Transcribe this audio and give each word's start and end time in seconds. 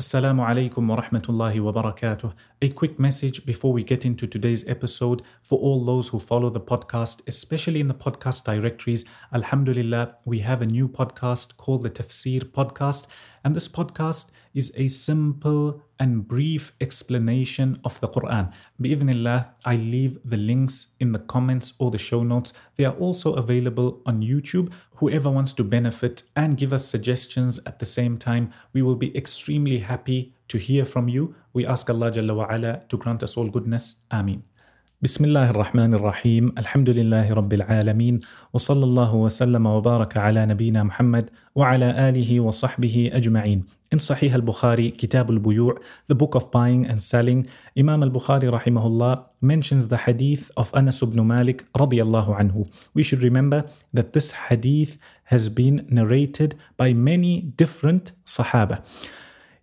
Assalamu 0.00 0.46
alaikum 0.48 0.88
wa 0.88 0.96
rahmatullahi 0.96 1.60
wa 1.60 1.72
barakatuh. 1.72 2.32
A 2.62 2.70
quick 2.70 2.98
message 2.98 3.44
before 3.44 3.70
we 3.74 3.84
get 3.84 4.06
into 4.06 4.26
today's 4.26 4.66
episode 4.66 5.20
for 5.42 5.58
all 5.58 5.84
those 5.84 6.08
who 6.08 6.18
follow 6.18 6.48
the 6.48 6.58
podcast, 6.58 7.20
especially 7.28 7.80
in 7.80 7.86
the 7.86 7.92
podcast 7.92 8.44
directories. 8.46 9.04
Alhamdulillah, 9.30 10.16
we 10.24 10.38
have 10.38 10.62
a 10.62 10.64
new 10.64 10.88
podcast 10.88 11.58
called 11.58 11.82
the 11.82 11.90
Tafsir 11.90 12.44
Podcast, 12.44 13.08
and 13.44 13.54
this 13.54 13.68
podcast 13.68 14.30
is 14.54 14.72
a 14.76 14.88
simple 14.88 15.82
and 15.98 16.26
brief 16.26 16.72
explanation 16.80 17.78
of 17.84 18.00
the 18.00 18.08
Quran. 18.08 18.52
Bi'idhnillah, 18.80 19.48
I 19.64 19.76
leave 19.76 20.18
the 20.24 20.36
links 20.36 20.94
in 20.98 21.12
the 21.12 21.18
comments 21.18 21.74
or 21.78 21.90
the 21.90 21.98
show 21.98 22.22
notes. 22.22 22.52
They 22.76 22.84
are 22.84 22.94
also 22.94 23.34
available 23.34 24.00
on 24.06 24.22
YouTube. 24.22 24.72
Whoever 24.96 25.30
wants 25.30 25.52
to 25.54 25.64
benefit 25.64 26.22
and 26.34 26.56
give 26.56 26.72
us 26.72 26.86
suggestions 26.86 27.60
at 27.66 27.78
the 27.78 27.86
same 27.86 28.18
time, 28.18 28.52
we 28.72 28.82
will 28.82 28.96
be 28.96 29.16
extremely 29.16 29.78
happy 29.78 30.34
to 30.48 30.58
hear 30.58 30.84
from 30.84 31.08
you. 31.08 31.34
We 31.52 31.66
ask 31.66 31.88
Allah 31.88 32.10
Jalla 32.10 32.34
wa 32.34 32.46
ala 32.50 32.82
to 32.88 32.96
grant 32.96 33.22
us 33.22 33.36
all 33.36 33.48
goodness. 33.48 33.96
Ameen. 34.10 34.49
بسم 35.02 35.24
الله 35.24 35.50
الرحمن 35.50 35.94
الرحيم 35.94 36.52
الحمد 36.58 36.90
لله 36.90 37.32
رب 37.32 37.52
العالمين 37.52 38.20
وصلى 38.52 38.84
الله 38.84 39.14
وسلم 39.14 39.66
وبارك 39.66 40.16
على 40.16 40.46
نبينا 40.46 40.82
محمد 40.82 41.30
وعلى 41.54 42.08
آله 42.08 42.40
وصحبه 42.40 43.10
أجمعين 43.12 43.64
In 43.92 43.98
Sahih 43.98 44.30
al-Bukhari, 44.34 44.92
Kitab 44.94 45.30
al-Buyu' 45.30 45.78
the 46.06 46.14
book 46.14 46.34
of 46.34 46.50
buying 46.50 46.84
and 46.84 47.00
selling, 47.00 47.48
Imam 47.78 48.02
al-Bukhari 48.02 48.52
rahimahullah 48.52 49.24
mentions 49.40 49.88
the 49.88 49.96
hadith 49.96 50.50
of 50.58 50.70
Anas 50.74 51.02
ibn 51.02 51.26
Malik 51.26 51.64
radiyallahu 51.72 52.38
anhu. 52.38 52.68
We 52.92 53.02
should 53.02 53.22
remember 53.22 53.64
that 53.94 54.12
this 54.12 54.32
hadith 54.32 54.98
has 55.24 55.48
been 55.48 55.86
narrated 55.88 56.56
by 56.76 56.92
many 56.92 57.40
different 57.40 58.12
Sahaba. 58.26 58.84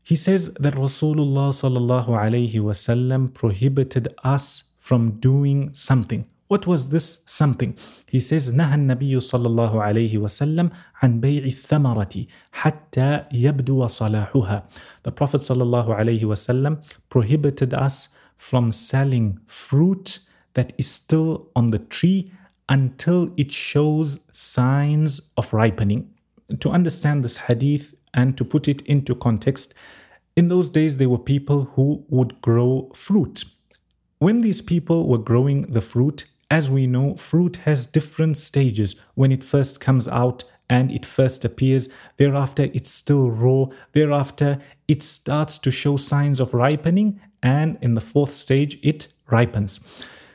He 0.02 0.16
says 0.16 0.54
that 0.56 0.74
Rasulullah 0.74 1.54
sallallahu 1.54 2.10
alayhi 2.10 2.56
wasallam 2.56 3.32
prohibited 3.36 4.08
us 4.24 4.64
from 4.87 5.13
doing 5.21 5.71
something. 5.73 6.25
What 6.49 6.67
was 6.67 6.91
this 6.91 7.23
something? 7.25 7.77
He 8.11 8.21
says, 8.21 8.51
نهى 8.51 8.75
النبي 8.75 9.21
صلى 9.21 9.47
الله 9.47 9.83
عليه 9.83 10.19
وسلم 10.19 10.71
عن 11.03 11.21
بيع 11.21 11.45
الثمرة 11.45 12.27
حتى 12.53 13.23
يبدو 13.33 13.87
صلاحها. 13.87 14.69
The 15.03 15.11
Prophet 15.11 15.41
صلى 15.41 15.63
الله 15.63 15.95
عليه 15.95 16.25
وسلم 16.25 16.83
prohibited 17.09 17.73
us 17.73 18.09
from 18.37 18.71
selling 18.71 19.39
fruit 19.47 20.19
that 20.53 20.75
is 20.77 20.91
still 20.91 21.49
on 21.57 21.69
the 21.69 21.79
tree 21.79 22.31
until 22.69 23.33
it 23.39 23.51
shows 23.51 24.21
signs 24.31 25.23
of 25.39 25.53
ripening. 25.55 26.11
To 26.61 26.69
understand 26.69 27.23
this 27.23 27.39
hadith 27.39 27.95
and 28.13 28.37
to 28.37 28.45
put 28.45 28.69
it 28.69 28.83
into 28.83 29.15
context, 29.15 29.73
in 30.37 30.49
those 30.49 30.69
days 30.69 30.99
there 30.99 31.09
were 31.09 31.19
people 31.19 31.71
who 31.75 32.05
would 32.11 32.43
grow 32.43 32.91
fruit. 32.95 33.45
when 34.20 34.40
these 34.40 34.62
people 34.62 35.08
were 35.08 35.20
growing 35.20 35.62
the 35.64 35.82
fruit, 35.82 36.26
as 36.50 36.72
we 36.72 36.88
know, 36.88 37.16
fruit 37.18 37.58
has 37.58 37.86
different 37.86 38.38
stages 38.38 39.00
when 39.14 39.32
it 39.32 39.44
first 39.44 39.80
comes 39.80 40.08
out 40.08 40.44
and 40.70 40.92
it 40.92 41.06
first 41.06 41.46
appears. 41.46 41.88
Thereafter, 42.18 42.64
it's 42.74 42.90
still 42.90 43.30
raw. 43.30 43.68
Thereafter, 43.92 44.60
it 44.88 45.04
starts 45.04 45.60
to 45.60 45.72
show 45.72 45.98
signs 45.98 46.40
of 46.40 46.56
ripening. 46.56 47.22
And 47.44 47.78
in 47.82 47.94
the 47.94 48.02
fourth 48.02 48.34
stage, 48.34 48.80
it 48.82 49.08
ripens. 49.28 49.82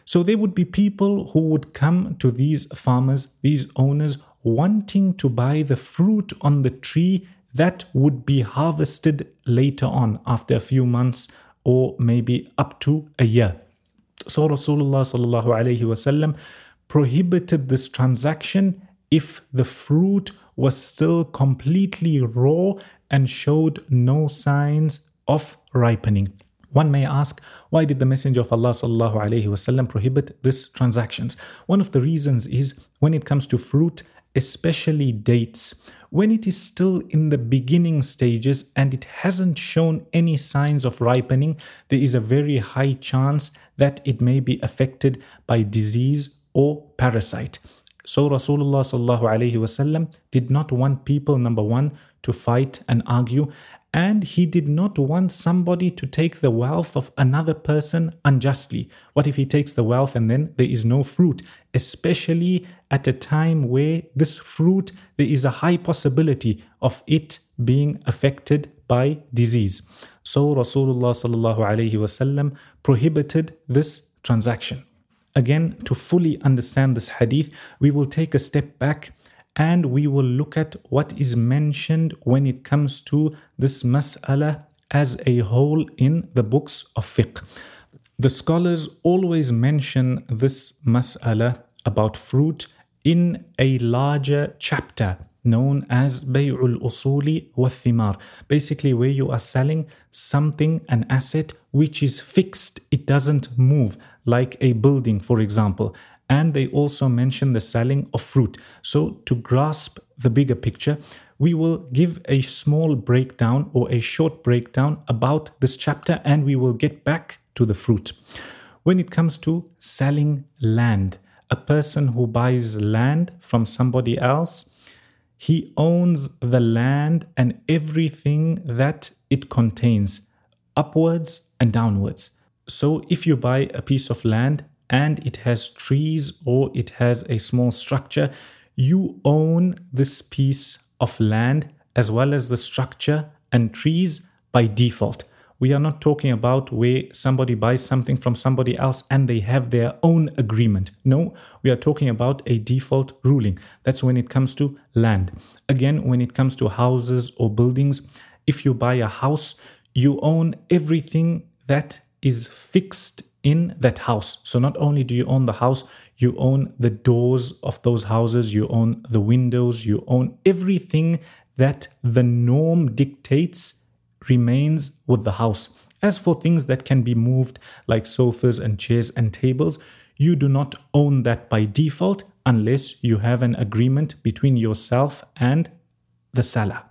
So 0.04 0.22
there 0.22 0.38
would 0.38 0.54
be 0.54 0.64
people 0.64 1.32
who 1.32 1.40
would 1.48 1.74
come 1.74 2.16
to 2.20 2.30
these 2.30 2.66
farmers, 2.66 3.28
these 3.40 3.70
owners, 3.74 4.18
wanting 4.44 5.14
to 5.14 5.28
buy 5.28 5.62
the 5.62 5.76
fruit 5.76 6.32
on 6.40 6.62
the 6.62 6.70
tree 6.70 7.26
that 7.52 7.84
would 7.92 8.24
be 8.24 8.42
harvested 8.42 9.26
later 9.44 9.86
on 9.86 10.20
after 10.24 10.54
a 10.54 10.60
few 10.60 10.86
months 10.86 11.28
or 11.64 11.96
maybe 11.98 12.50
up 12.56 12.78
to 12.80 13.08
a 13.18 13.24
year. 13.24 13.56
So 14.28 14.48
Rasulullah 14.48 15.02
sallallahu 15.02 15.46
alayhi 15.46 15.80
wasallam 15.80 16.36
prohibited 16.88 17.68
this 17.68 17.88
transaction 17.88 18.86
if 19.10 19.42
the 19.52 19.64
fruit 19.64 20.30
was 20.56 20.76
still 20.76 21.24
completely 21.24 22.20
raw 22.20 22.74
and 23.10 23.28
showed 23.28 23.84
no 23.88 24.26
signs 24.26 25.00
of 25.28 25.56
ripening. 25.72 26.32
One 26.70 26.90
may 26.90 27.04
ask, 27.04 27.42
why 27.70 27.84
did 27.84 27.98
the 27.98 28.06
Messenger 28.06 28.40
of 28.40 28.52
Allah 28.52 28.72
wasallam 28.72 29.88
prohibit 29.88 30.42
these 30.42 30.68
transactions? 30.68 31.36
One 31.66 31.80
of 31.80 31.90
the 31.90 32.00
reasons 32.00 32.46
is 32.46 32.80
when 33.00 33.12
it 33.12 33.24
comes 33.24 33.46
to 33.48 33.58
fruit, 33.58 34.02
especially 34.34 35.12
dates, 35.12 35.74
when 36.12 36.30
it 36.30 36.46
is 36.46 36.60
still 36.60 36.98
in 37.08 37.30
the 37.30 37.38
beginning 37.38 38.02
stages 38.02 38.70
and 38.76 38.92
it 38.92 39.04
hasn't 39.04 39.56
shown 39.56 40.04
any 40.12 40.36
signs 40.36 40.84
of 40.84 41.00
ripening, 41.00 41.56
there 41.88 41.98
is 41.98 42.14
a 42.14 42.20
very 42.20 42.58
high 42.58 42.92
chance 42.92 43.50
that 43.78 43.98
it 44.04 44.20
may 44.20 44.38
be 44.38 44.60
affected 44.62 45.22
by 45.46 45.62
disease 45.62 46.36
or 46.52 46.86
parasite. 46.98 47.58
So 48.04 48.28
Rasulullah 48.28 48.82
sallallahu 48.82 49.22
alaihi 49.22 49.54
wasallam 49.54 50.12
did 50.30 50.50
not 50.50 50.72
want 50.72 51.04
people 51.04 51.38
number 51.38 51.62
1 51.62 51.92
to 52.22 52.32
fight 52.32 52.80
and 52.88 53.02
argue 53.06 53.50
and 53.94 54.24
he 54.24 54.46
did 54.46 54.68
not 54.68 54.98
want 54.98 55.30
somebody 55.30 55.90
to 55.90 56.06
take 56.06 56.40
the 56.40 56.50
wealth 56.50 56.96
of 56.96 57.12
another 57.18 57.52
person 57.52 58.12
unjustly. 58.24 58.88
What 59.12 59.26
if 59.26 59.36
he 59.36 59.44
takes 59.44 59.74
the 59.74 59.84
wealth 59.84 60.16
and 60.16 60.30
then 60.30 60.54
there 60.56 60.66
is 60.66 60.84
no 60.84 61.02
fruit? 61.02 61.42
Especially 61.74 62.66
at 62.90 63.06
a 63.06 63.12
time 63.12 63.68
where 63.68 64.02
this 64.16 64.38
fruit, 64.38 64.92
there 65.18 65.26
is 65.26 65.44
a 65.44 65.50
high 65.50 65.76
possibility 65.76 66.64
of 66.80 67.02
it 67.06 67.38
being 67.62 68.02
affected 68.06 68.72
by 68.88 69.18
disease. 69.34 69.82
So 70.24 70.54
Rasulullah 70.54 71.12
sallallahu 71.12 72.56
prohibited 72.82 73.56
this 73.68 74.08
transaction. 74.22 74.84
Again, 75.34 75.76
to 75.84 75.94
fully 75.94 76.38
understand 76.42 76.94
this 76.94 77.08
hadith, 77.08 77.54
we 77.80 77.90
will 77.90 78.04
take 78.04 78.34
a 78.34 78.38
step 78.38 78.78
back 78.78 79.12
and 79.56 79.86
we 79.86 80.06
will 80.06 80.24
look 80.24 80.56
at 80.56 80.76
what 80.88 81.18
is 81.18 81.36
mentioned 81.36 82.14
when 82.22 82.46
it 82.46 82.64
comes 82.64 83.00
to 83.02 83.30
this 83.58 83.82
mas'ala 83.82 84.64
as 84.90 85.20
a 85.26 85.38
whole 85.38 85.86
in 85.96 86.28
the 86.34 86.42
books 86.42 86.84
of 86.96 87.04
fiqh. 87.04 87.42
The 88.18 88.30
scholars 88.30 89.00
always 89.02 89.50
mention 89.50 90.24
this 90.28 90.74
mas'ala 90.86 91.62
about 91.84 92.16
fruit 92.16 92.66
in 93.04 93.44
a 93.58 93.78
larger 93.78 94.54
chapter 94.58 95.18
known 95.44 95.86
as 95.90 96.24
Bay'ul 96.24 96.80
Usuli 96.80 97.48
wa 97.56 97.68
Thimar. 97.68 98.18
Basically, 98.48 98.94
where 98.94 99.08
you 99.08 99.30
are 99.30 99.38
selling 99.38 99.86
something, 100.10 100.80
an 100.88 101.04
asset 101.08 101.52
which 101.70 102.02
is 102.02 102.20
fixed, 102.20 102.80
it 102.90 103.06
doesn't 103.06 103.56
move, 103.58 103.96
like 104.24 104.56
a 104.60 104.72
building, 104.74 105.20
for 105.20 105.40
example 105.40 105.94
and 106.32 106.54
they 106.54 106.66
also 106.68 107.08
mention 107.08 107.52
the 107.52 107.60
selling 107.60 108.08
of 108.14 108.22
fruit. 108.22 108.56
So, 108.80 109.20
to 109.26 109.34
grasp 109.34 109.98
the 110.16 110.30
bigger 110.30 110.54
picture, 110.54 110.96
we 111.38 111.52
will 111.52 111.78
give 111.92 112.20
a 112.26 112.40
small 112.40 112.94
breakdown 112.94 113.68
or 113.74 113.90
a 113.90 114.00
short 114.00 114.42
breakdown 114.42 115.02
about 115.08 115.50
this 115.60 115.76
chapter 115.76 116.22
and 116.24 116.44
we 116.44 116.56
will 116.56 116.72
get 116.72 117.04
back 117.04 117.38
to 117.56 117.66
the 117.66 117.74
fruit. 117.74 118.12
When 118.82 118.98
it 118.98 119.10
comes 119.10 119.36
to 119.38 119.68
selling 119.78 120.44
land, 120.60 121.18
a 121.50 121.56
person 121.56 122.08
who 122.08 122.26
buys 122.26 122.80
land 122.80 123.32
from 123.40 123.66
somebody 123.66 124.16
else, 124.18 124.70
he 125.42 125.72
owns 125.76 126.28
the 126.38 126.60
land 126.60 127.26
and 127.36 127.60
everything 127.68 128.62
that 128.64 129.10
it 129.28 129.50
contains, 129.50 130.28
upwards 130.76 131.48
and 131.58 131.72
downwards. 131.72 132.30
So, 132.68 133.02
if 133.08 133.26
you 133.26 133.36
buy 133.36 133.68
a 133.74 133.82
piece 133.82 134.08
of 134.08 134.24
land, 134.24 134.64
and 134.88 135.18
it 135.26 135.38
has 135.38 135.70
trees 135.70 136.40
or 136.44 136.70
it 136.76 136.90
has 136.90 137.24
a 137.28 137.38
small 137.38 137.72
structure, 137.72 138.30
you 138.76 139.20
own 139.24 139.74
this 139.92 140.22
piece 140.22 140.78
of 141.00 141.18
land 141.18 141.68
as 141.96 142.08
well 142.08 142.32
as 142.32 142.48
the 142.48 142.56
structure 142.56 143.28
and 143.50 143.74
trees 143.74 144.28
by 144.52 144.68
default. 144.68 145.24
We 145.62 145.72
are 145.72 145.78
not 145.78 146.00
talking 146.00 146.32
about 146.32 146.72
where 146.72 147.04
somebody 147.12 147.54
buys 147.54 147.84
something 147.84 148.16
from 148.16 148.34
somebody 148.34 148.76
else 148.76 149.04
and 149.12 149.28
they 149.28 149.38
have 149.38 149.70
their 149.70 149.94
own 150.02 150.28
agreement. 150.36 150.90
No, 151.04 151.34
we 151.62 151.70
are 151.70 151.76
talking 151.76 152.08
about 152.08 152.42
a 152.46 152.58
default 152.58 153.12
ruling. 153.22 153.60
That's 153.84 154.02
when 154.02 154.16
it 154.16 154.28
comes 154.28 154.56
to 154.56 154.76
land. 154.94 155.30
Again, 155.68 156.02
when 156.02 156.20
it 156.20 156.34
comes 156.34 156.56
to 156.56 156.68
houses 156.68 157.32
or 157.36 157.48
buildings, 157.48 158.02
if 158.48 158.64
you 158.64 158.74
buy 158.74 158.94
a 158.94 159.06
house, 159.06 159.54
you 159.94 160.18
own 160.20 160.56
everything 160.68 161.44
that 161.68 162.00
is 162.22 162.48
fixed 162.48 163.22
in 163.44 163.76
that 163.78 164.00
house. 164.00 164.38
So 164.42 164.58
not 164.58 164.76
only 164.78 165.04
do 165.04 165.14
you 165.14 165.26
own 165.26 165.46
the 165.46 165.52
house, 165.52 165.84
you 166.16 166.34
own 166.38 166.74
the 166.80 166.90
doors 166.90 167.60
of 167.62 167.80
those 167.82 168.02
houses, 168.02 168.52
you 168.52 168.66
own 168.66 169.06
the 169.08 169.20
windows, 169.20 169.86
you 169.86 170.02
own 170.08 170.38
everything 170.44 171.20
that 171.56 171.86
the 172.02 172.24
norm 172.24 172.96
dictates 172.96 173.81
remains 174.28 174.92
with 175.06 175.24
the 175.24 175.32
house. 175.32 175.70
As 176.02 176.18
for 176.18 176.34
things 176.34 176.66
that 176.66 176.84
can 176.84 177.02
be 177.02 177.14
moved, 177.14 177.58
like 177.86 178.06
sofas 178.06 178.58
and 178.58 178.78
chairs 178.78 179.10
and 179.10 179.32
tables, 179.32 179.78
you 180.16 180.36
do 180.36 180.48
not 180.48 180.74
own 180.94 181.22
that 181.22 181.48
by 181.48 181.64
default 181.64 182.24
unless 182.44 183.02
you 183.04 183.18
have 183.18 183.42
an 183.42 183.54
agreement 183.54 184.20
between 184.22 184.56
yourself 184.56 185.24
and 185.36 185.70
the 186.32 186.42
seller. 186.42 186.82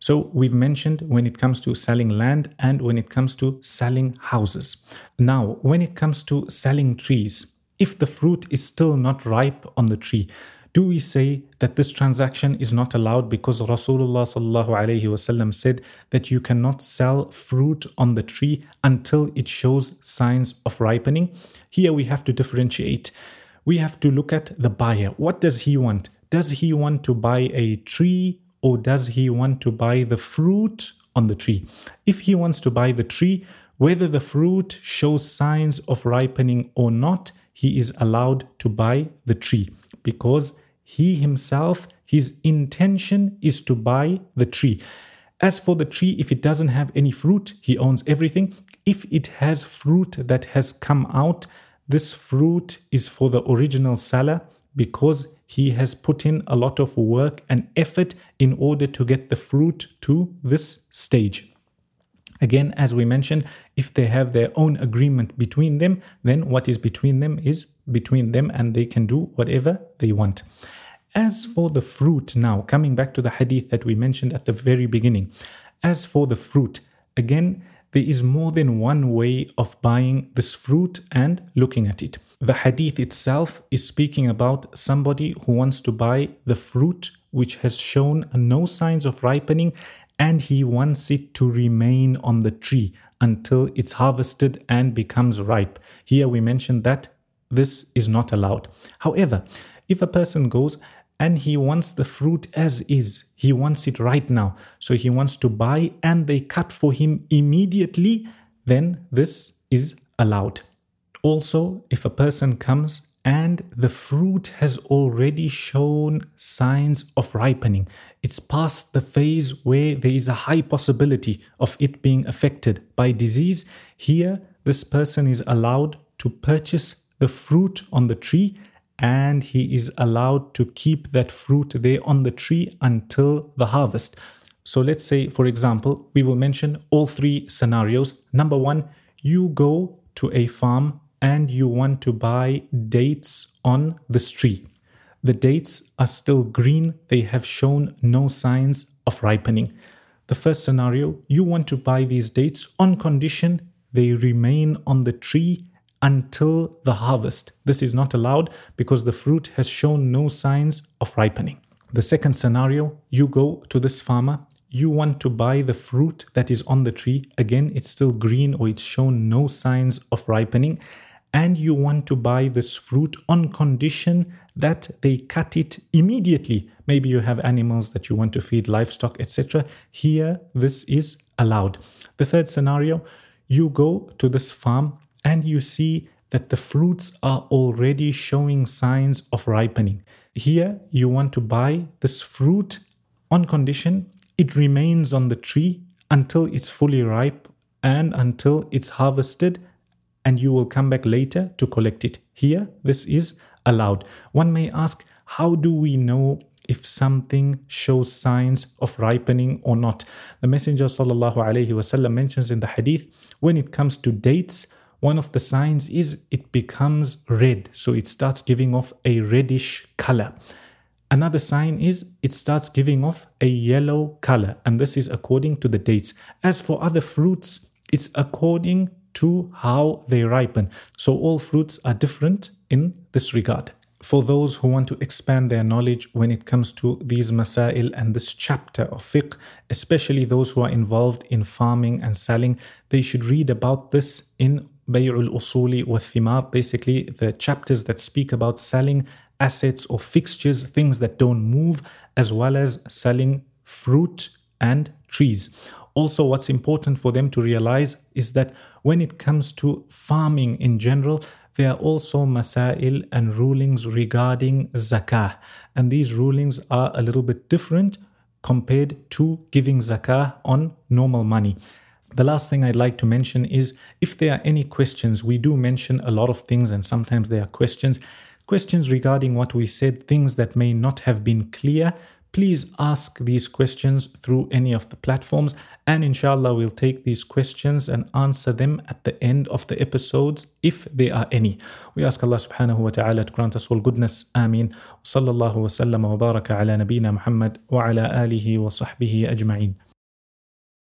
So 0.00 0.30
we've 0.32 0.54
mentioned 0.54 1.02
when 1.02 1.26
it 1.26 1.38
comes 1.38 1.60
to 1.60 1.74
selling 1.74 2.08
land 2.08 2.54
and 2.58 2.80
when 2.80 2.96
it 2.98 3.10
comes 3.10 3.34
to 3.36 3.58
selling 3.62 4.16
houses. 4.20 4.76
Now, 5.18 5.58
when 5.62 5.82
it 5.82 5.94
comes 5.94 6.22
to 6.24 6.48
selling 6.48 6.96
trees, 6.96 7.54
if 7.78 7.98
the 7.98 8.06
fruit 8.06 8.46
is 8.50 8.64
still 8.64 8.96
not 8.96 9.24
ripe 9.24 9.66
on 9.76 9.86
the 9.86 9.96
tree, 9.96 10.28
do 10.74 10.86
we 10.86 10.98
say 10.98 11.42
that 11.60 11.76
this 11.76 11.92
transaction 11.92 12.54
is 12.56 12.72
not 12.72 12.94
allowed 12.94 13.30
because 13.30 13.60
Rasulullah 13.60 14.26
said 15.54 15.80
that 16.10 16.30
you 16.30 16.40
cannot 16.40 16.82
sell 16.82 17.30
fruit 17.30 17.86
on 17.96 18.14
the 18.14 18.22
tree 18.22 18.64
until 18.84 19.30
it 19.34 19.48
shows 19.48 19.98
signs 20.02 20.56
of 20.66 20.80
ripening? 20.80 21.34
Here 21.70 21.92
we 21.92 22.04
have 22.04 22.22
to 22.24 22.32
differentiate. 22.32 23.10
We 23.64 23.78
have 23.78 23.98
to 24.00 24.10
look 24.10 24.32
at 24.32 24.52
the 24.60 24.70
buyer. 24.70 25.08
What 25.16 25.40
does 25.40 25.60
he 25.60 25.76
want? 25.76 26.10
Does 26.30 26.50
he 26.50 26.72
want 26.72 27.02
to 27.04 27.14
buy 27.14 27.50
a 27.52 27.76
tree 27.76 28.40
or 28.60 28.76
does 28.76 29.08
he 29.08 29.30
want 29.30 29.60
to 29.62 29.72
buy 29.72 30.04
the 30.04 30.18
fruit 30.18 30.92
on 31.16 31.28
the 31.28 31.34
tree? 31.34 31.66
If 32.04 32.20
he 32.20 32.34
wants 32.34 32.60
to 32.60 32.70
buy 32.70 32.92
the 32.92 33.04
tree, 33.04 33.46
whether 33.78 34.08
the 34.08 34.20
fruit 34.20 34.80
shows 34.82 35.30
signs 35.30 35.78
of 35.80 36.04
ripening 36.04 36.70
or 36.74 36.90
not, 36.90 37.32
he 37.52 37.78
is 37.78 37.92
allowed 37.98 38.46
to 38.58 38.68
buy 38.68 39.08
the 39.24 39.34
tree 39.34 39.70
because 40.12 40.46
he 40.82 41.16
himself, 41.16 41.86
his 42.06 42.24
intention 42.42 43.36
is 43.42 43.60
to 43.68 43.74
buy 43.74 44.06
the 44.40 44.46
tree. 44.46 44.80
As 45.48 45.58
for 45.58 45.76
the 45.76 45.84
tree, 45.84 46.12
if 46.18 46.32
it 46.32 46.40
doesn't 46.40 46.68
have 46.78 46.90
any 46.94 47.10
fruit, 47.10 47.46
he 47.60 47.76
owns 47.76 48.02
everything. 48.06 48.46
If 48.86 49.04
it 49.18 49.26
has 49.42 49.64
fruit 49.64 50.12
that 50.30 50.44
has 50.56 50.72
come 50.72 51.04
out, 51.24 51.46
this 51.86 52.14
fruit 52.14 52.78
is 52.90 53.06
for 53.06 53.28
the 53.28 53.42
original 53.52 53.96
seller 53.96 54.40
because 54.74 55.28
he 55.46 55.70
has 55.72 55.94
put 55.94 56.24
in 56.24 56.42
a 56.46 56.56
lot 56.56 56.78
of 56.78 56.96
work 56.96 57.42
and 57.50 57.68
effort 57.76 58.14
in 58.38 58.54
order 58.58 58.86
to 58.86 59.04
get 59.04 59.28
the 59.28 59.36
fruit 59.36 59.88
to 60.02 60.34
this 60.42 60.80
stage. 60.88 61.52
Again, 62.40 62.72
as 62.76 62.94
we 62.94 63.04
mentioned, 63.04 63.44
if 63.76 63.92
they 63.92 64.06
have 64.06 64.32
their 64.32 64.52
own 64.54 64.76
agreement 64.78 65.36
between 65.36 65.78
them, 65.78 66.00
then 66.22 66.48
what 66.48 66.68
is 66.68 66.78
between 66.78 67.20
them 67.20 67.38
is 67.42 67.66
between 67.92 68.32
them 68.32 68.50
and 68.54 68.74
they 68.74 68.86
can 68.86 69.06
do 69.06 69.30
whatever 69.34 69.80
they 69.98 70.12
want. 70.12 70.42
As 71.14 71.44
for 71.44 71.70
the 71.70 71.80
fruit, 71.80 72.36
now 72.36 72.62
coming 72.62 72.94
back 72.94 73.14
to 73.14 73.22
the 73.22 73.30
hadith 73.30 73.70
that 73.70 73.84
we 73.84 73.94
mentioned 73.94 74.32
at 74.32 74.44
the 74.44 74.52
very 74.52 74.86
beginning, 74.86 75.32
as 75.82 76.04
for 76.04 76.26
the 76.26 76.36
fruit, 76.36 76.80
again, 77.16 77.62
there 77.92 78.02
is 78.02 78.22
more 78.22 78.52
than 78.52 78.78
one 78.78 79.12
way 79.12 79.48
of 79.56 79.80
buying 79.80 80.30
this 80.34 80.54
fruit 80.54 81.00
and 81.10 81.42
looking 81.54 81.88
at 81.88 82.02
it. 82.02 82.18
The 82.40 82.54
hadith 82.54 83.00
itself 83.00 83.62
is 83.70 83.86
speaking 83.86 84.28
about 84.28 84.76
somebody 84.78 85.34
who 85.44 85.52
wants 85.52 85.80
to 85.82 85.92
buy 85.92 86.28
the 86.44 86.54
fruit 86.54 87.10
which 87.30 87.56
has 87.56 87.80
shown 87.80 88.28
no 88.34 88.64
signs 88.66 89.06
of 89.06 89.22
ripening 89.24 89.72
and 90.18 90.40
he 90.40 90.62
wants 90.64 91.10
it 91.10 91.34
to 91.34 91.50
remain 91.50 92.16
on 92.18 92.40
the 92.40 92.50
tree 92.50 92.92
until 93.20 93.70
it's 93.74 93.92
harvested 93.92 94.64
and 94.68 94.94
becomes 94.94 95.40
ripe. 95.40 95.78
Here 96.04 96.28
we 96.28 96.40
mentioned 96.40 96.84
that 96.84 97.08
this 97.50 97.86
is 97.94 98.08
not 98.08 98.32
allowed. 98.32 98.68
However, 98.98 99.44
if 99.88 100.02
a 100.02 100.06
person 100.06 100.48
goes 100.48 100.78
and 101.20 101.38
he 101.38 101.56
wants 101.56 101.92
the 101.92 102.04
fruit 102.04 102.46
as 102.54 102.82
is, 102.82 103.24
he 103.34 103.52
wants 103.52 103.86
it 103.86 103.98
right 103.98 104.28
now, 104.28 104.56
so 104.78 104.94
he 104.94 105.10
wants 105.10 105.36
to 105.36 105.48
buy 105.48 105.92
and 106.02 106.26
they 106.26 106.40
cut 106.40 106.72
for 106.72 106.92
him 106.92 107.26
immediately, 107.30 108.28
then 108.66 109.06
this 109.10 109.54
is 109.70 109.96
allowed. 110.18 110.60
Also, 111.22 111.84
if 111.90 112.04
a 112.04 112.10
person 112.10 112.56
comes 112.56 113.02
and 113.24 113.62
the 113.76 113.88
fruit 113.88 114.48
has 114.58 114.78
already 114.86 115.48
shown 115.48 116.20
signs 116.36 117.12
of 117.16 117.34
ripening, 117.34 117.88
it's 118.22 118.38
past 118.38 118.92
the 118.92 119.00
phase 119.00 119.64
where 119.64 119.94
there 119.94 120.12
is 120.12 120.28
a 120.28 120.32
high 120.46 120.62
possibility 120.62 121.40
of 121.58 121.76
it 121.80 122.00
being 122.00 122.26
affected 122.26 122.80
by 122.94 123.10
disease, 123.10 123.66
here 123.96 124.40
this 124.64 124.84
person 124.84 125.26
is 125.26 125.42
allowed 125.46 125.96
to 126.18 126.30
purchase 126.30 127.07
the 127.18 127.28
fruit 127.28 127.82
on 127.92 128.06
the 128.06 128.14
tree 128.14 128.54
and 128.98 129.44
he 129.44 129.74
is 129.74 129.92
allowed 129.98 130.54
to 130.54 130.66
keep 130.66 131.12
that 131.12 131.30
fruit 131.30 131.72
there 131.76 132.00
on 132.04 132.22
the 132.22 132.30
tree 132.30 132.76
until 132.80 133.52
the 133.56 133.66
harvest. 133.66 134.16
So 134.64 134.80
let's 134.80 135.04
say, 135.04 135.28
for 135.28 135.46
example, 135.46 136.10
we 136.14 136.22
will 136.22 136.36
mention 136.36 136.82
all 136.90 137.06
three 137.06 137.48
scenarios. 137.48 138.22
Number 138.32 138.56
one, 138.56 138.88
you 139.22 139.48
go 139.48 139.98
to 140.16 140.32
a 140.32 140.46
farm 140.46 141.00
and 141.22 141.50
you 141.50 141.68
want 141.68 142.00
to 142.02 142.12
buy 142.12 142.62
dates 142.88 143.58
on 143.64 143.98
this 144.08 144.30
tree. 144.30 144.66
The 145.22 145.32
dates 145.32 145.82
are 145.98 146.06
still 146.06 146.44
green, 146.44 146.94
they 147.08 147.22
have 147.22 147.44
shown 147.44 147.96
no 148.02 148.28
signs 148.28 148.92
of 149.06 149.22
ripening. 149.22 149.72
The 150.26 150.34
first 150.34 150.64
scenario, 150.64 151.16
you 151.28 151.42
want 151.42 151.66
to 151.68 151.76
buy 151.76 152.04
these 152.04 152.30
dates 152.30 152.68
on 152.78 152.96
condition 152.96 153.68
they 153.92 154.12
remain 154.12 154.76
on 154.86 155.02
the 155.02 155.12
tree 155.12 155.64
until 156.02 156.78
the 156.84 156.94
harvest. 156.94 157.52
This 157.64 157.82
is 157.82 157.94
not 157.94 158.14
allowed 158.14 158.50
because 158.76 159.04
the 159.04 159.12
fruit 159.12 159.52
has 159.56 159.68
shown 159.68 160.12
no 160.12 160.28
signs 160.28 160.82
of 161.00 161.16
ripening. 161.16 161.60
The 161.92 162.02
second 162.02 162.34
scenario, 162.34 162.98
you 163.10 163.26
go 163.26 163.62
to 163.70 163.80
this 163.80 164.00
farmer 164.00 164.40
you 164.70 164.90
want 164.90 165.20
to 165.20 165.30
buy 165.30 165.62
the 165.62 165.74
fruit 165.74 166.26
that 166.34 166.50
is 166.50 166.62
on 166.62 166.84
the 166.84 166.92
tree. 166.92 167.24
Again, 167.38 167.72
it's 167.74 167.88
still 167.88 168.12
green 168.12 168.54
or 168.54 168.68
it's 168.68 168.82
shown 168.82 169.28
no 169.28 169.46
signs 169.46 170.00
of 170.12 170.28
ripening 170.28 170.78
and 171.32 171.58
you 171.58 171.74
want 171.74 172.06
to 172.06 172.16
buy 172.16 172.48
this 172.48 172.74
fruit 172.76 173.16
on 173.28 173.52
condition 173.52 174.32
that 174.56 174.90
they 175.02 175.18
cut 175.18 175.56
it 175.56 175.78
immediately. 175.92 176.70
Maybe 176.86 177.08
you 177.08 177.20
have 177.20 177.38
animals 177.40 177.90
that 177.90 178.08
you 178.08 178.16
want 178.16 178.32
to 178.34 178.40
feed 178.40 178.66
livestock, 178.68 179.20
etc. 179.20 179.64
Here, 179.90 180.40
this 180.54 180.84
is 180.84 181.18
allowed. 181.38 181.78
The 182.16 182.24
third 182.24 182.48
scenario 182.48 183.04
you 183.46 183.70
go 183.70 184.10
to 184.18 184.28
this 184.28 184.52
farm 184.52 184.98
and 185.23 185.43
you 185.43 185.61
see 185.61 186.09
that 186.31 186.49
the 186.49 186.57
fruits 186.57 187.17
are 187.21 187.47
already 187.51 188.11
showing 188.11 188.65
signs 188.65 189.23
of 189.31 189.47
ripening. 189.47 190.03
Here, 190.33 190.79
you 190.89 191.07
want 191.07 191.31
to 191.33 191.41
buy 191.41 191.85
this 191.99 192.21
fruit 192.21 192.79
on 193.29 193.45
condition 193.45 194.09
it 194.37 194.55
remains 194.55 195.13
on 195.13 195.27
the 195.27 195.35
tree 195.35 195.81
until 196.09 196.45
it's 196.45 196.69
fully 196.69 197.03
ripe 197.03 197.47
and 197.83 198.13
until 198.13 198.67
it's 198.71 198.89
harvested 198.89 199.59
and 200.25 200.41
you 200.41 200.51
will 200.51 200.65
come 200.65 200.89
back 200.89 201.05
later 201.05 201.51
to 201.57 201.67
collect 201.67 202.05
it. 202.05 202.19
Here, 202.33 202.69
this 202.83 203.05
is 203.05 203.39
allowed. 203.65 204.05
One 204.31 204.51
may 204.53 204.71
ask, 204.71 205.05
how 205.25 205.55
do 205.55 205.73
we 205.73 205.97
know 205.97 206.39
if 206.67 206.85
something 206.85 207.59
shows 207.67 208.11
signs 208.11 208.67
of 208.79 208.97
ripening 208.97 209.59
or 209.63 209.75
not? 209.75 210.05
The 210.41 210.47
Messenger 210.47 210.85
وسلم, 210.85 212.11
mentions 212.11 212.51
in 212.51 212.59
the 212.59 212.67
hadith 212.67 213.07
when 213.39 213.57
it 213.57 213.71
comes 213.71 213.97
to 213.97 214.11
dates, 214.11 214.67
one 215.00 215.18
of 215.18 215.32
the 215.32 215.40
signs 215.40 215.88
is 215.88 216.22
it 216.30 216.50
becomes 216.50 217.24
red. 217.28 217.70
So 217.72 217.92
it 217.94 218.08
starts 218.08 218.42
giving 218.42 218.74
off 218.74 218.92
a 219.04 219.20
reddish 219.20 219.86
color. 219.96 220.34
Another 221.10 221.38
sign 221.38 221.80
is 221.80 222.10
it 222.22 222.32
starts 222.32 222.68
giving 222.68 223.02
off 223.04 223.26
a 223.40 223.46
yellow 223.46 224.18
color, 224.20 224.56
and 224.66 224.78
this 224.78 224.96
is 224.96 225.08
according 225.08 225.58
to 225.58 225.68
the 225.68 225.78
dates. 225.78 226.12
As 226.42 226.60
for 226.60 226.82
other 226.82 227.00
fruits, 227.00 227.66
it's 227.92 228.10
according 228.14 228.90
to 229.14 229.50
how 229.54 230.04
they 230.08 230.24
ripen. 230.24 230.70
So 230.96 231.16
all 231.16 231.38
fruits 231.38 231.80
are 231.84 231.94
different 231.94 232.50
in 232.68 232.94
this 233.12 233.32
regard. 233.32 233.72
For 234.02 234.22
those 234.22 234.56
who 234.56 234.68
want 234.68 234.86
to 234.88 234.98
expand 235.00 235.50
their 235.50 235.64
knowledge 235.64 236.08
when 236.12 236.30
it 236.30 236.44
comes 236.44 236.72
to 236.72 237.00
these 237.02 237.32
masail 237.32 237.90
and 237.94 238.14
this 238.14 238.32
chapter 238.32 238.82
of 238.82 239.02
fiqh, 239.02 239.34
especially 239.70 240.24
those 240.24 240.50
who 240.50 240.60
are 240.60 240.68
involved 240.68 241.24
in 241.30 241.42
farming 241.42 242.02
and 242.02 242.16
selling, 242.16 242.58
they 242.90 243.02
should 243.02 243.24
read 243.24 243.50
about 243.50 243.90
this 243.90 244.30
in 244.38 244.68
Usuli 244.88 245.86
wa 245.86 245.98
Thimar, 245.98 246.50
basically 246.50 247.04
the 247.04 247.32
chapters 247.32 247.84
that 247.84 248.00
speak 248.00 248.32
about 248.32 248.58
selling 248.58 249.06
assets 249.40 249.86
or 249.86 249.98
fixtures, 249.98 250.64
things 250.64 250.98
that 250.98 251.18
don't 251.18 251.42
move, 251.42 251.82
as 252.16 252.32
well 252.32 252.56
as 252.56 252.82
selling 252.88 253.44
fruit 253.64 254.30
and 254.60 254.90
trees. 255.08 255.54
Also, 255.94 256.24
what's 256.24 256.48
important 256.48 256.98
for 256.98 257.12
them 257.12 257.30
to 257.30 257.42
realize 257.42 257.96
is 258.14 258.32
that 258.32 258.52
when 258.82 259.00
it 259.00 259.18
comes 259.18 259.52
to 259.52 259.84
farming 259.88 260.56
in 260.60 260.78
general, 260.78 261.20
there 261.56 261.70
are 261.72 261.76
also 261.78 262.24
masail 262.24 263.04
and 263.10 263.34
rulings 263.34 263.86
regarding 263.86 264.68
zakah. 264.68 265.36
And 265.74 265.90
these 265.90 266.14
rulings 266.14 266.60
are 266.70 266.92
a 266.94 267.02
little 267.02 267.22
bit 267.22 267.48
different 267.48 267.98
compared 268.42 269.10
to 269.10 269.44
giving 269.50 269.78
zakah 269.78 270.34
on 270.44 270.72
normal 270.88 271.24
money. 271.24 271.56
The 272.14 272.24
last 272.24 272.48
thing 272.48 272.64
I'd 272.64 272.76
like 272.76 272.96
to 272.98 273.06
mention 273.06 273.44
is 273.44 273.76
if 274.00 274.16
there 274.16 274.32
are 274.34 274.40
any 274.44 274.64
questions, 274.64 275.22
we 275.22 275.38
do 275.38 275.56
mention 275.56 276.00
a 276.00 276.10
lot 276.10 276.30
of 276.30 276.40
things 276.40 276.70
and 276.70 276.84
sometimes 276.84 277.28
there 277.28 277.42
are 277.42 277.46
questions. 277.46 278.00
Questions 278.46 278.90
regarding 278.90 279.34
what 279.34 279.52
we 279.52 279.66
said, 279.66 280.06
things 280.06 280.36
that 280.36 280.56
may 280.56 280.72
not 280.72 281.00
have 281.00 281.22
been 281.22 281.50
clear, 281.50 281.92
please 282.32 282.66
ask 282.78 283.18
these 283.18 283.46
questions 283.46 284.06
through 284.22 284.48
any 284.50 284.72
of 284.72 284.88
the 284.88 284.96
platforms 284.96 285.54
and 285.86 286.04
inshallah 286.04 286.54
we'll 286.54 286.70
take 286.70 287.04
these 287.04 287.24
questions 287.24 287.88
and 287.88 288.08
answer 288.14 288.52
them 288.52 288.82
at 288.88 289.04
the 289.04 289.22
end 289.22 289.48
of 289.48 289.66
the 289.66 289.80
episodes 289.80 290.46
if 290.62 290.86
there 290.92 291.14
are 291.14 291.26
any. 291.32 291.58
We 291.94 292.04
ask 292.04 292.22
allah 292.22 292.36
subhanahu 292.36 292.78
wa 292.78 292.90
ta'ala 292.90 293.24
to 293.24 293.32
grant 293.32 293.56
us 293.56 293.70
all 293.70 293.80
goodness. 293.80 294.26
Ameen 294.34 294.74
sallallahu 295.02 295.56
wa 295.56 295.68
sallam 295.68 296.02
wa 296.08 296.16
baraka 296.16 296.60
ala 296.60 296.76
nabina 296.76 297.12
muhammad 297.12 297.58
wa 297.68 297.86
ala 297.86 298.08
alihi 298.08 298.58
wa 298.58 298.68
sahbihi 298.68 299.30
ajma'in 299.30 299.74